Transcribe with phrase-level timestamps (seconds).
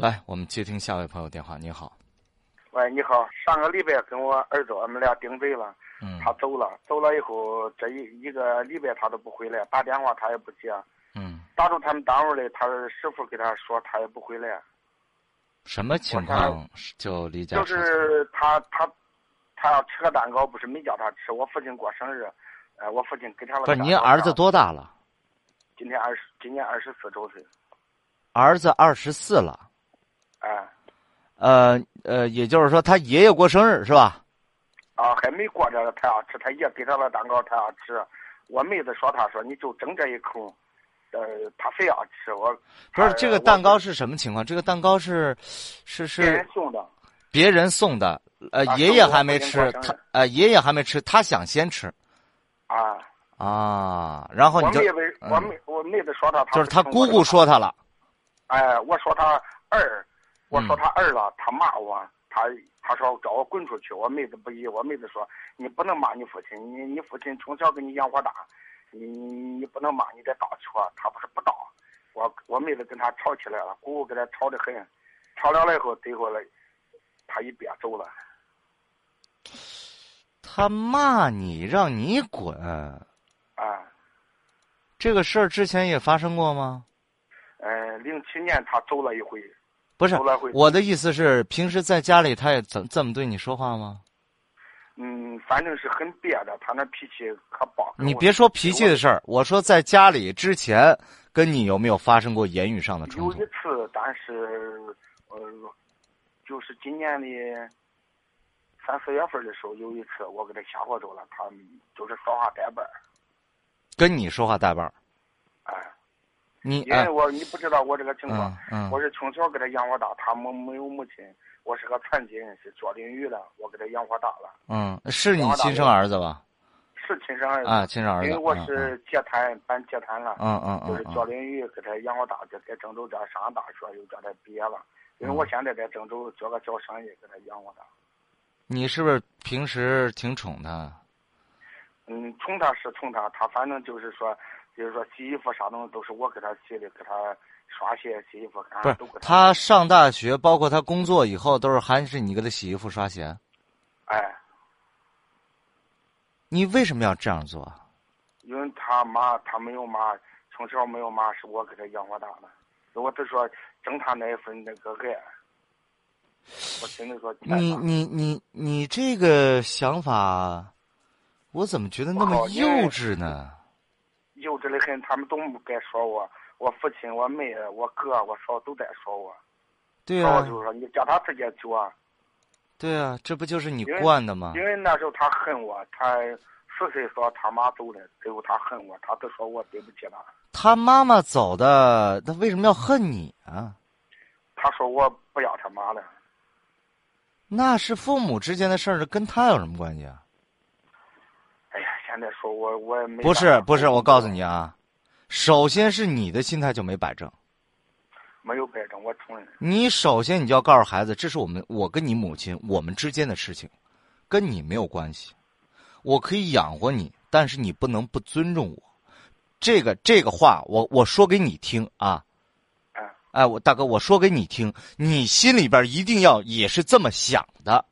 [0.00, 1.58] 来，我们接听下一位朋友电话。
[1.58, 1.92] 你好，
[2.70, 10.72] 喂，你好，上个礼拜跟我儿子我们俩顶嘴了，嗯他走了，走了以后这一一个礼拜他都不回来，打电话他也不接，
[11.14, 14.58] 嗯，打到他们单位来，他师傅给他说他也不回来，
[15.66, 17.66] 什么情况就离家就？
[17.66, 18.90] 是他他
[19.54, 22.26] 他要吃个蛋糕，不是没叫他吃，我父亲过生日，
[22.76, 23.74] 呃，我父亲给他了不。
[23.74, 24.94] 您儿子多大了？
[25.76, 27.44] 今年二十，今年二十四周岁，
[28.32, 29.69] 儿子二十四了，
[30.40, 30.68] 哎、
[31.36, 34.20] 呃呃，也就是说他爷爷过生日是吧？
[34.94, 38.04] 啊，还没过着，他要吃，他爷给他了蛋糕，他要吃。
[38.48, 40.54] 我妹子说，他说你就整这一口，
[41.12, 41.20] 呃，
[41.56, 42.34] 他非要吃。
[42.34, 42.54] 我
[42.92, 44.44] 不是这个蛋糕是什么情况？
[44.44, 46.86] 这个蛋糕是是是别人送的，
[47.30, 48.20] 别人送的，
[48.52, 51.92] 呃，啊爷爷还没吃他日呃爷爷还没吃，他想先吃
[52.66, 52.98] 啊。
[53.38, 57.74] 啊，然后你就我妹子，嗯我妹我妹子说他，他就是他姑姑说他了，
[58.48, 60.06] 哎，我说他二，
[60.50, 62.42] 我说嗯他儿了，他骂我，他
[62.82, 63.94] 他说找我滚出去。
[63.94, 65.26] 我妹子不依，我妹子说
[65.56, 68.34] 你不能骂你父亲，你你父亲从小给你养活大，
[68.90, 70.68] 你你不能骂，你得道歉。
[70.96, 71.56] 他不是不道，
[72.14, 74.74] 我我妹子跟他吵起来了，姑姑跟他吵得很，
[75.36, 76.40] 吵了了以后，最后了，
[77.28, 78.08] 他一边走了。
[80.42, 82.56] 他骂你让你滚，
[83.54, 83.86] 啊，
[84.98, 86.84] 这个事儿之前也发生过吗？
[87.58, 89.40] 呃，零七年他走了一回，
[90.00, 90.16] 不是
[90.54, 94.00] 我的意思是，平时在家里他也怎这么对你说话吗？
[94.96, 97.94] 嗯，反正是很憋的，他那脾气可暴。
[97.98, 100.98] 你别说脾气的事儿，我说在家里之前
[101.34, 103.46] 跟你有没有发生过言语上的冲突有一？
[103.48, 104.48] 次，但是
[105.28, 105.38] 呃，
[106.46, 107.26] 就是今年的
[108.86, 111.44] 三四月份的时候，有一次我给他吓唬住了，他
[111.94, 112.90] 就是说话带班儿，
[113.98, 114.94] 跟你说话带把儿，
[115.64, 115.74] 哎，
[116.62, 121.24] 你哎因为我你不知道我这个情况嗯，嗯我是从小给他养活大，他没没有母亲，
[121.64, 126.42] 我是个残疾人，是做淋浴的，我给他养活大了，嗯，是你亲生儿子吧？
[126.94, 128.28] 是亲生儿子，啊，亲生儿子。
[128.28, 134.80] 因为我嗯是接摊办接瘫了，嗯嗯就是做淋浴给他养活大，就在郑州这上大学，又叫他毕业了，
[135.18, 137.82] 因为我现在在郑州做个小生意，给他养活大。
[138.66, 140.92] 你是不是平时挺宠他？
[142.12, 144.36] 嗯，宠他是宠他，他反正就是说，
[144.76, 147.14] 就是说洗衣服啥东西都是我给他洗的，给他
[147.68, 148.92] 刷鞋、洗衣服他。
[149.22, 153.38] 他上大学，包括他工作以后，都是还是你给他洗衣服、刷鞋。
[154.06, 154.34] 哎，
[156.48, 157.76] 你为什么要这样做啊？
[158.42, 160.18] 因为他妈他没有妈，
[160.52, 162.48] 从小没有妈，是我给他养活大的。
[162.92, 163.48] 如果都说
[163.84, 165.16] 挣他那一份那个爱，
[167.56, 170.72] 你你你你这个想法，
[171.52, 173.50] 我怎么觉得那么幼稚呢？
[174.34, 176.28] 幼稚的很，他们都不该说我，
[176.58, 179.34] 我父亲、我妹、我哥、我嫂都在说我。
[180.06, 181.92] 对啊，就是说你叫他直接做啊，
[182.78, 184.52] 对啊，这不就是你惯的吗？
[184.56, 190.16] 因为那时候他恨我，他十岁说他妈走了，最后他恨我，他都说我对不起他。
[190.52, 193.74] 他妈妈走的，他为什么要恨你啊？
[194.56, 196.02] 他说我不要他妈了。
[197.46, 200.22] 那是父母之间的事儿，跟他有什么关系啊？
[202.20, 204.76] 哎呀，现在说我我也没不是不是，我告诉你啊，
[205.28, 207.30] 首先是你的心态就没摆正。
[208.42, 209.46] 没有摆正，我承认。
[209.58, 213.68] 你首先你就要告诉孩子，这是我们我跟你母亲我们之间的事情，
[214.28, 215.32] 跟你没有关系。
[216.02, 218.82] 我可以养活你，但是你不能不尊重我。
[219.60, 222.24] 这个这个话，我我说给你听啊。
[222.94, 227.84] 嗯哎，我大哥，我说给你听，你心里边一定要也是这么想的。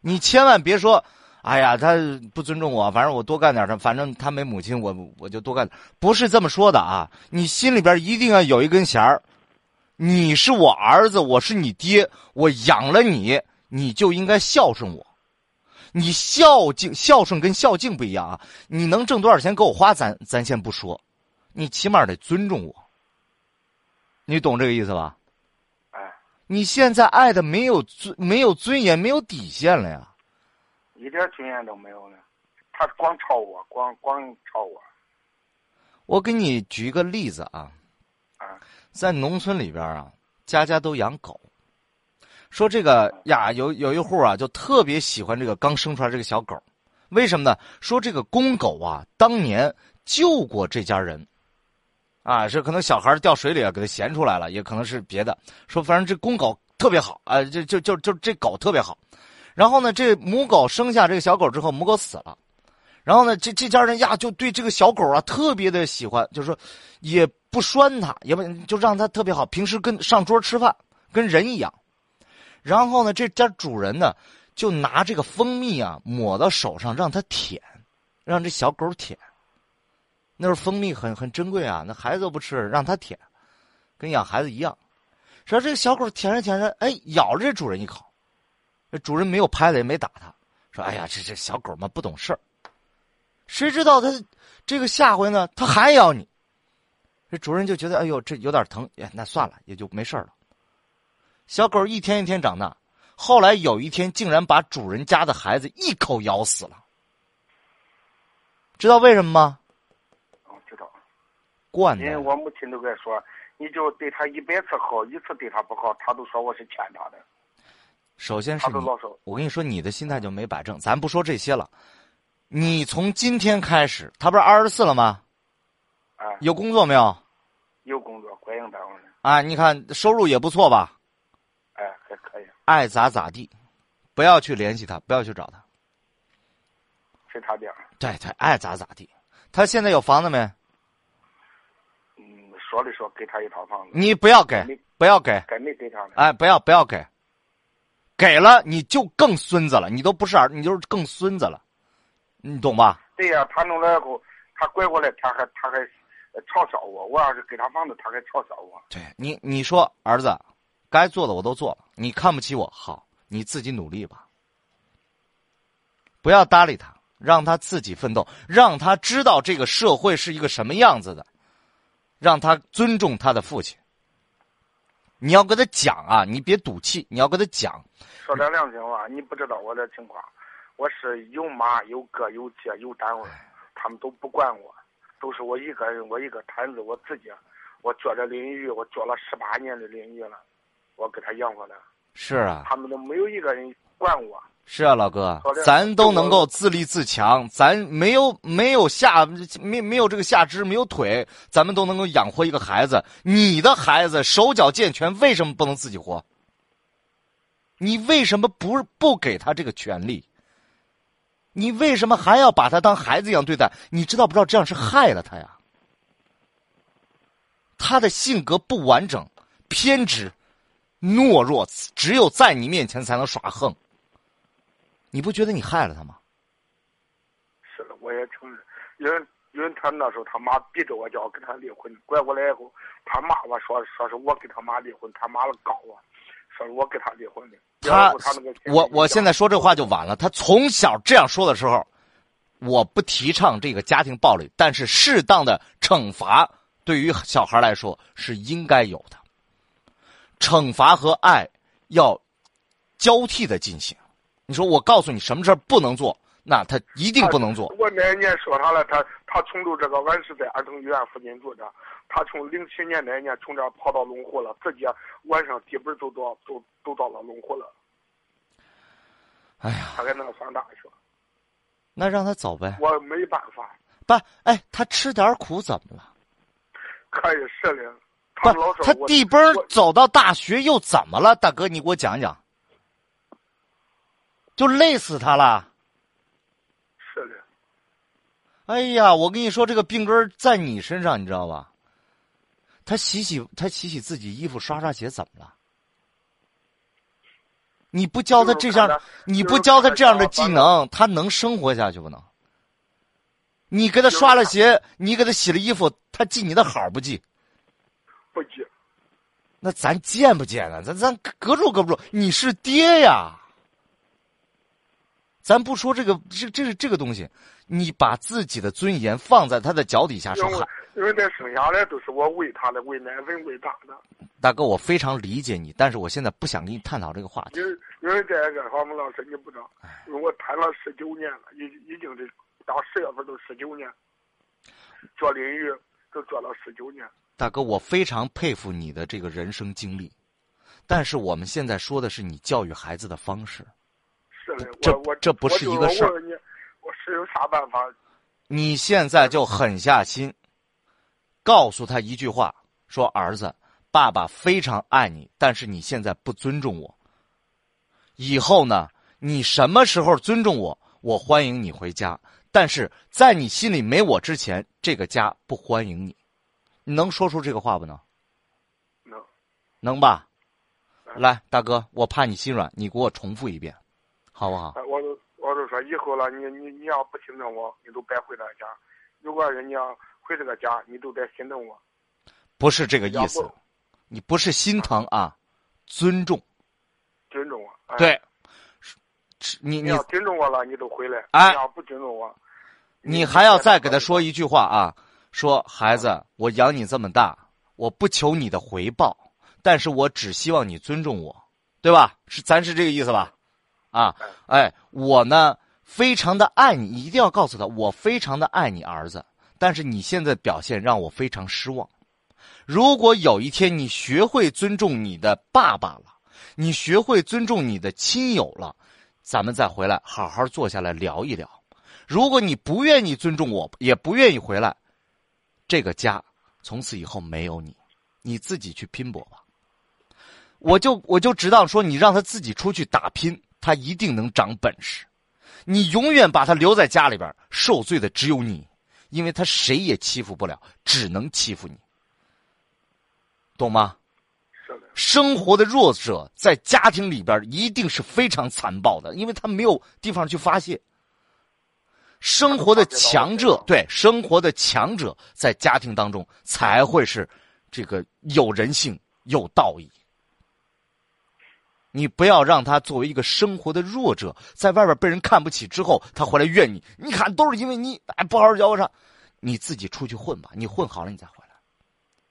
[0.00, 1.04] 你千万别说，
[1.46, 1.94] 哎呀，他
[2.34, 5.78] 不尊重我，反正我多干点他，反正他没母亲，我我就多干点。
[6.00, 7.08] 不是这么说的啊！
[7.30, 9.22] 你心里边一定要有一根弦儿，
[9.94, 15.06] 你是我儿子，我是你爹，我养了你，你就应该孝顺我。
[15.92, 18.40] 你孝敬孝顺跟孝敬不一样啊！
[18.66, 21.00] 你能挣多少钱给我花，咱咱先不说，
[21.52, 22.74] 你起码得尊重我。
[24.24, 25.16] 你懂这个意思吧？
[25.92, 26.00] 哎，
[26.48, 30.08] 你现在爱的没有尊没有尊严，没有底线了呀！
[30.98, 32.16] 一点经验都没有呢。
[32.72, 34.80] 他光抄我，光光抄我。
[36.04, 37.72] 我给你举一个例子啊，
[38.36, 38.60] 啊，
[38.92, 40.12] 在农村里边啊，
[40.44, 41.40] 家家都养狗。
[42.50, 46.62] 说这个呀，有有一户啊，就特别喜欢这个刚生出来这个小狗，
[47.08, 47.58] 为什么呢？
[47.80, 51.26] 说这个公狗啊，当年救过这家人，
[52.22, 55.36] 啊，是可能小孩掉水里啊，给它衔出来了，也可能是别的。
[55.66, 58.96] 说反正这公狗特别好啊，就就就就这狗特别好。
[59.56, 62.36] 然后呢，这母狗生下这个小狗之后，母狗死了。
[63.02, 66.58] 然后呢，这这家人呀，就对这个小狗啊特别的喜欢，就是说
[67.00, 69.46] 也不拴它，也不就让它特别好。
[69.46, 70.76] 平时跟上桌吃饭，
[71.10, 71.72] 跟人一样。
[72.62, 74.14] 然后呢，这家主人呢，
[74.54, 77.62] 就拿这个蜂蜜啊抹到手上，让它舔，
[78.24, 79.18] 让这小狗舔。
[80.36, 83.18] 那时候蜂蜜很很珍贵啊，那孩子都不吃，让它舔，
[83.96, 84.76] 跟养孩子一样。
[85.46, 88.04] 说这个小狗舔着舔着，哎，咬着这主人一口，
[89.02, 90.34] 主人没有拍他，也没打他，
[90.70, 92.38] 说：“哎呀，这这小狗嘛不懂事儿。”
[93.46, 94.08] 谁知道他
[94.64, 96.28] 这个下回呢，他还咬你。
[97.30, 100.28] 这主人就觉得，哎呦，这有点疼，哎，那算了，也就没事了。
[101.46, 102.76] 小狗一天一天长大，
[103.16, 106.84] 后来有一天竟然把主人家的孩子一口咬死了。
[108.78, 109.58] 知道为什么吗？
[110.44, 110.90] 我知道。
[111.70, 112.04] 惯的。
[112.04, 113.22] 因为我母亲都该说，
[113.58, 117.18] 你就对他一百次好，一次对他不好，他都说我是欠他的。
[118.16, 118.74] 首先是你，
[119.24, 120.78] 我跟你说，你的心态就没摆正。
[120.78, 121.70] 咱不说这些了，
[122.48, 125.20] 你从今天开始，他不是二十四了吗？
[126.16, 126.26] 啊。
[126.40, 127.16] 有工作没有？
[127.84, 128.96] 有工作，国营单位。
[129.22, 130.98] 啊，你看收入也不错吧？
[131.74, 132.44] 哎，还可以。
[132.64, 133.50] 爱咋咋地，
[134.14, 135.62] 不要去联系他，不要去找他。
[137.30, 137.70] 是他便。
[137.98, 139.08] 对对，爱咋咋地。
[139.52, 140.38] 他现在有房子没？
[142.16, 142.24] 嗯，
[142.58, 143.90] 说的说给他一套房子。
[143.92, 144.64] 你不要给，
[144.96, 145.38] 不要给。
[145.46, 146.12] 给没给他呢。
[146.16, 147.06] 哎，不要不要给。
[148.16, 151.62] 给了你就更孙子了，你都不是儿，你就是更孙子了，
[152.38, 153.00] 你懂吧？
[153.16, 154.20] 对呀，他弄了后，
[154.54, 155.78] 他拐过来，他还他还
[156.42, 157.06] 嘲笑我。
[157.06, 158.80] 我要是给他房子，他还嘲笑我。
[158.88, 160.34] 对你，你说儿子，
[160.88, 164.26] 该做的我都做了，你看不起我，好，你自己努力吧，
[166.22, 171.26] 不要搭理他，让他自己奋斗，让他知道这个社会是一个什么样子的，
[172.18, 173.76] 让他尊重他的父亲。
[175.18, 177.82] 你要跟他讲啊，你别赌气，你要跟他讲。
[178.24, 180.22] 说点良心话，你不知道我的情况，
[180.76, 183.28] 我是有妈有哥有姐有单位，
[183.74, 184.74] 他们都不管我，
[185.20, 187.30] 都是我一个人，我一个摊子，我自己，
[187.82, 190.38] 我做着淋浴，我做了十八年的淋浴了，
[190.96, 191.74] 我给他养活的。
[192.14, 192.64] 是啊。
[192.66, 194.42] 他们都没有一个人管我。
[194.68, 199.24] 是啊，老哥，咱都能够自立自强，咱没有没有下
[199.60, 203.02] 没没有这个下肢，没有腿，咱们都能够养活一个孩子。
[203.22, 206.22] 你的孩子手脚健全，为什么不能自己活？
[207.78, 210.24] 你为什么不不给他这个权利？
[211.52, 213.70] 你为什么还要把他当孩子一样对待？
[213.88, 215.48] 你知道不知道这样是害了他呀？
[217.78, 219.24] 他的性格不完整、
[219.68, 220.30] 偏执、
[221.00, 223.72] 懦弱，只有在你面前才能耍横。
[225.16, 226.18] 你不觉得你害了他吗？
[227.74, 228.58] 是的，我也承认，
[228.98, 232.70] 因为因为他那时候他妈逼着我就要跟他离婚，拐过来以后，
[233.06, 235.98] 他骂我说说是我跟他妈离婚，他妈告我，
[236.54, 237.56] 说是我跟他离婚的。
[237.80, 240.16] 他他那个我我现在说这话就晚了。
[240.16, 241.82] 他从小这样说的时候，
[242.58, 246.46] 我不提倡这个家庭暴力，但是适当的惩罚
[246.84, 249.16] 对于小孩来说是应该有的。
[250.40, 251.48] 惩罚和爱
[251.88, 252.20] 要
[252.98, 253.96] 交替的进行。
[254.46, 257.66] 你说我告诉你什么事儿不能做，那他一定不能做。
[257.78, 261.68] 我那一年说他了，他他从住这个俺是在儿童医院附近住着，
[262.08, 264.86] 他从零七年那一年从这跑到龙湖了，直接
[265.24, 267.72] 晚上基本走到走走到了龙湖了。
[269.58, 270.88] 哎呀，他在那上大学。
[271.92, 272.76] 那让他走呗。
[272.80, 273.68] 我没办法。
[274.06, 274.14] 不，
[274.44, 276.12] 哎，他吃点苦怎么了？
[277.10, 277.92] 可以是的。
[278.34, 278.52] 不，
[278.84, 281.34] 他低本走到大学又怎么了？
[281.34, 282.36] 大哥，你给我讲讲。
[284.56, 285.68] 就累死他了。
[286.96, 287.34] 是的。
[288.64, 291.70] 哎呀，我跟你说，这个病根在你身上，你知道吧？
[292.84, 295.52] 他洗洗，他洗洗自己衣服，刷刷鞋，怎么了？
[297.90, 302.22] 你不教他这样，你不教他这样的技能，他能生活下去不能？
[303.68, 307.20] 你给他刷了鞋，你给他洗了衣服，他记你的好不记？
[308.32, 308.64] 不记。
[309.58, 310.80] 那咱见不见啊？
[310.80, 312.00] 咱咱隔住隔不住？
[312.10, 313.34] 你是爹呀！
[315.46, 317.24] 咱不说这个，这这是这个东西，
[317.66, 320.66] 你把自己的尊严放在他的脚底下说话。
[320.96, 323.96] 因为他生下来都是我喂他的，喂奶粉喂大的。
[324.40, 327.60] 大哥，我非常理解你，但是我现在不想跟你探讨这个话题。
[327.60, 329.70] 因为因为这个，黄木老师你不知道，
[330.08, 332.26] 因为我谈了十九年了，已已经这
[332.64, 333.88] 到十月份都十九年，
[335.16, 335.72] 做淋浴
[336.12, 337.06] 都做了十九年。
[337.36, 340.10] 大哥，我非常佩服你的这个人生经历，
[340.88, 343.64] 但是我们现在说的是你教育孩子的方式。
[344.80, 346.12] 这这不是一个事儿。
[346.80, 347.80] 我是有啥办法？
[348.48, 350.32] 你现在就狠下心，
[351.42, 352.54] 告诉他一句话：
[352.86, 353.52] 说儿子，
[353.90, 356.96] 爸爸非常爱你，但是你现在不尊重我。
[358.14, 358.88] 以后呢，
[359.18, 362.18] 你什么时候尊重我，我欢迎你回家。
[362.52, 366.16] 但是在你心里没我之前，这个家不欢迎你。
[366.84, 367.98] 你能说出这个话不能？
[369.02, 369.20] 能。
[369.80, 370.28] 能吧？
[371.16, 373.74] 来，大哥，我怕你心软，你给我重复一遍，
[374.38, 374.74] 好不好？
[374.86, 378.66] 我都我都说以后了，你你你要不心疼我，你都别回这个家。
[379.22, 381.74] 如果是你要回这个家，你都得心疼我。
[382.58, 383.50] 不是这个意思，
[384.08, 385.34] 你不是心疼啊，
[385.86, 386.38] 尊重。
[387.30, 387.96] 尊重我。
[387.96, 388.20] 对。
[389.62, 391.26] 你你要尊重我了，你都回来。
[391.30, 391.48] 哎。
[391.48, 392.38] 你要不尊重我，
[393.00, 394.94] 你还要再给他说一句话啊？
[395.32, 397.34] 说孩子，我养你这么大，
[397.76, 399.16] 我不求你的回报。
[399.62, 401.34] 但是我只希望你尊重我，
[401.80, 402.18] 对吧？
[402.26, 403.32] 是咱是这个意思吧？
[403.96, 404.14] 啊，
[404.46, 409.24] 哎，我呢非常的爱你，一定要告诉他，我非常的爱你儿子。
[409.56, 411.88] 但是你现在表现让我非常失望。
[412.66, 416.12] 如果有一天你学会尊重你的爸爸了，
[416.56, 418.76] 你学会尊重你的亲友了，
[419.22, 421.48] 咱们再回来好好坐下来聊一聊。
[422.06, 424.76] 如果你不愿意尊重我，也不愿意回来，
[425.66, 426.22] 这个家
[426.62, 427.74] 从此以后没有你，
[428.20, 429.38] 你自己去拼搏吧。
[430.58, 435.04] 我就我就知道说，你让他自己出去打拼，他一定能长本事。
[435.64, 438.64] 你永远把他留在家里边，受罪的只有你，
[439.08, 441.76] 因为他谁也欺负不了，只能欺负你，
[443.58, 443.96] 懂吗？
[444.94, 450.80] 生活的弱者在家庭里边一定是非常残暴的，因为他没有地方去发泄。
[452.20, 457.28] 生活的强者，对生活的强者，在家庭当中才会是
[457.72, 459.90] 这个有人性、有道义。
[461.96, 466.84] 你不要让他作为一个生活的弱者，在外边被人看不起之后，他回来怨你。
[466.98, 468.90] 你看，都是因为你哎不好好教上，
[469.40, 470.50] 你自己出去混吧。
[470.52, 471.54] 你混好了，你再回来。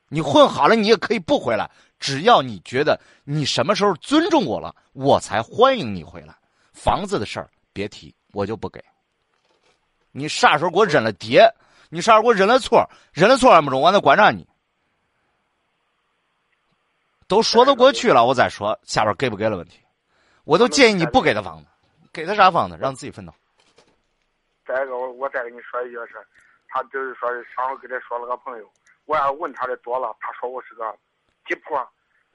[0.08, 1.68] 你混好了，你也可以不回来。
[2.00, 6.36] 只要你觉得你什么时候尊重我了，我才欢迎你回来。
[6.72, 8.80] 房子的事儿别提，我就不给。
[10.12, 11.52] 你啥时候给我认了爹？
[11.90, 12.88] 你啥时候给我认了错？
[13.12, 14.48] 认了错还不中，我还管着你。
[17.28, 19.80] 都说得过去了，我再说下边给不给的问题，
[20.44, 21.68] 我都建议你不给他房子，
[22.14, 23.34] 给他啥房子，让自己奋斗。
[24.66, 26.16] 再一个，我我再跟你说一件事，
[26.68, 28.70] 他就是说上回跟他说了个朋友，
[29.06, 30.84] 我要问他的多了，他说我是个
[31.48, 31.88] 鸡婆。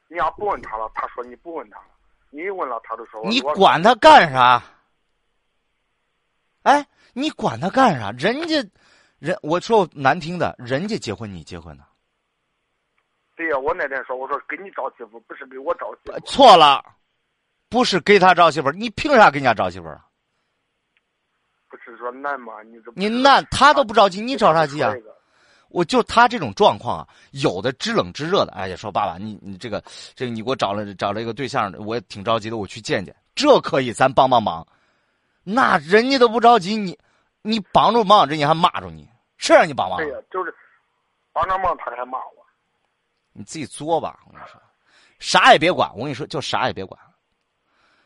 [0.08, 1.86] 你要不问他了，他说你不问他了，
[2.30, 3.24] 你问了他就说。
[3.26, 4.60] 你管他干啥？
[6.62, 8.10] 哎，你管他干啥？
[8.18, 8.56] 人家，
[9.20, 11.84] 人我说难听的，人家结婚你结婚呢？
[13.40, 16.20] 对呀，我那天说，我说给你找媳妇，不是给我找媳妇。
[16.26, 16.84] 错了，
[17.70, 20.04] 不是给他找媳妇，你凭啥给人家找媳妇啊？
[21.70, 22.52] 不是说难吗？
[22.64, 24.92] 你这你难，他都不着急，你着啥急啊？
[25.70, 29.82] 我就他这种状况啊，有的知冷知热的，哎呀，说爸爸，你你这个
[30.14, 34.66] 这个你给我找了找了一个对象，我也挺着急的，我去见见，这可以，咱帮帮忙。
[35.44, 36.98] 那人家都不着急，你
[37.40, 39.96] 你帮着忙，人家还骂着你，谁让你帮忙？
[39.96, 40.54] 对呀，就是
[41.32, 42.39] 帮着忙，他还骂我。
[43.32, 44.60] 你自己作吧，我跟你说，
[45.18, 45.90] 啥也别管。
[45.94, 47.00] 我跟你说，就啥也别管。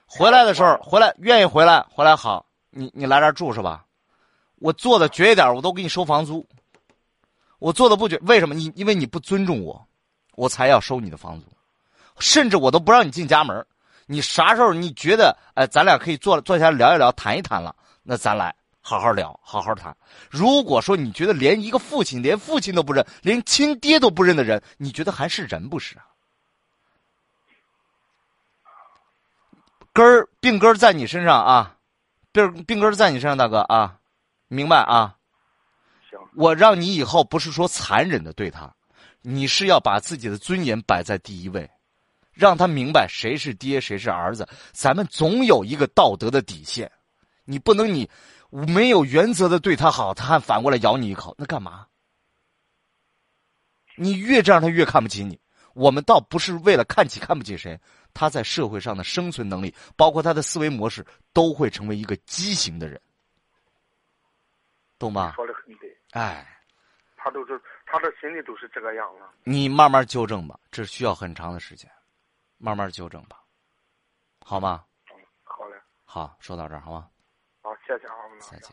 [0.07, 2.45] 回来的时候，回来愿意回来，回来好。
[2.71, 3.85] 你你来这儿住是吧？
[4.57, 6.47] 我做的绝一点，我都给你收房租。
[7.59, 8.55] 我做的不绝，为什么？
[8.55, 9.87] 你因为你不尊重我，
[10.35, 11.47] 我才要收你的房租。
[12.19, 13.67] 甚至我都不让你进家门。
[14.07, 18.55] 你啥时候你觉得哎，咱俩可以坐坐下来聊一聊，谈一谈了，那咱来。
[18.87, 19.97] 好好聊，好好谈。
[20.29, 26.05] 如果说你觉得连一个父亲、连父亲都不认，连亲爹都不认的人，你觉得还是人不是啊？
[29.95, 31.79] 根儿病根儿在你身上啊，
[32.31, 33.99] 病病根儿在你身上，大哥啊，
[34.49, 35.17] 明白啊？
[36.11, 36.19] 行。
[36.35, 38.71] 我让你以后不是说残忍的对他，
[39.23, 41.71] 你是要把自己的尊严摆在第一位，
[42.35, 44.47] 让他明白谁是爹，谁是儿子。
[44.73, 46.93] 咱们总有一个道德的底线，
[47.47, 48.07] 你不能你。
[48.55, 51.89] 没有原则的对他好，他还反过来咬你一口，那干嘛？
[53.97, 55.41] 你越这样，他越看不起你。
[55.73, 57.81] 我们倒不是为了看起看不起谁，
[58.13, 63.01] 他在社会上的生存能力，包括他的思维模式，都会成为一个畸形的人，
[65.01, 65.33] 懂吗？
[65.35, 65.99] 说的很对。
[66.13, 66.47] 哎，
[67.17, 69.33] 他都是他的心里都是这个样了。
[69.43, 71.91] 你慢慢纠正吧，这需要很长的时间，
[72.57, 73.43] 慢慢纠正吧，
[74.45, 74.85] 好吗？
[75.43, 75.77] 好嘞。
[76.05, 77.09] 好，说到这儿，好吗？
[77.87, 78.15] 谢谢啊，
[78.51, 78.69] 再见。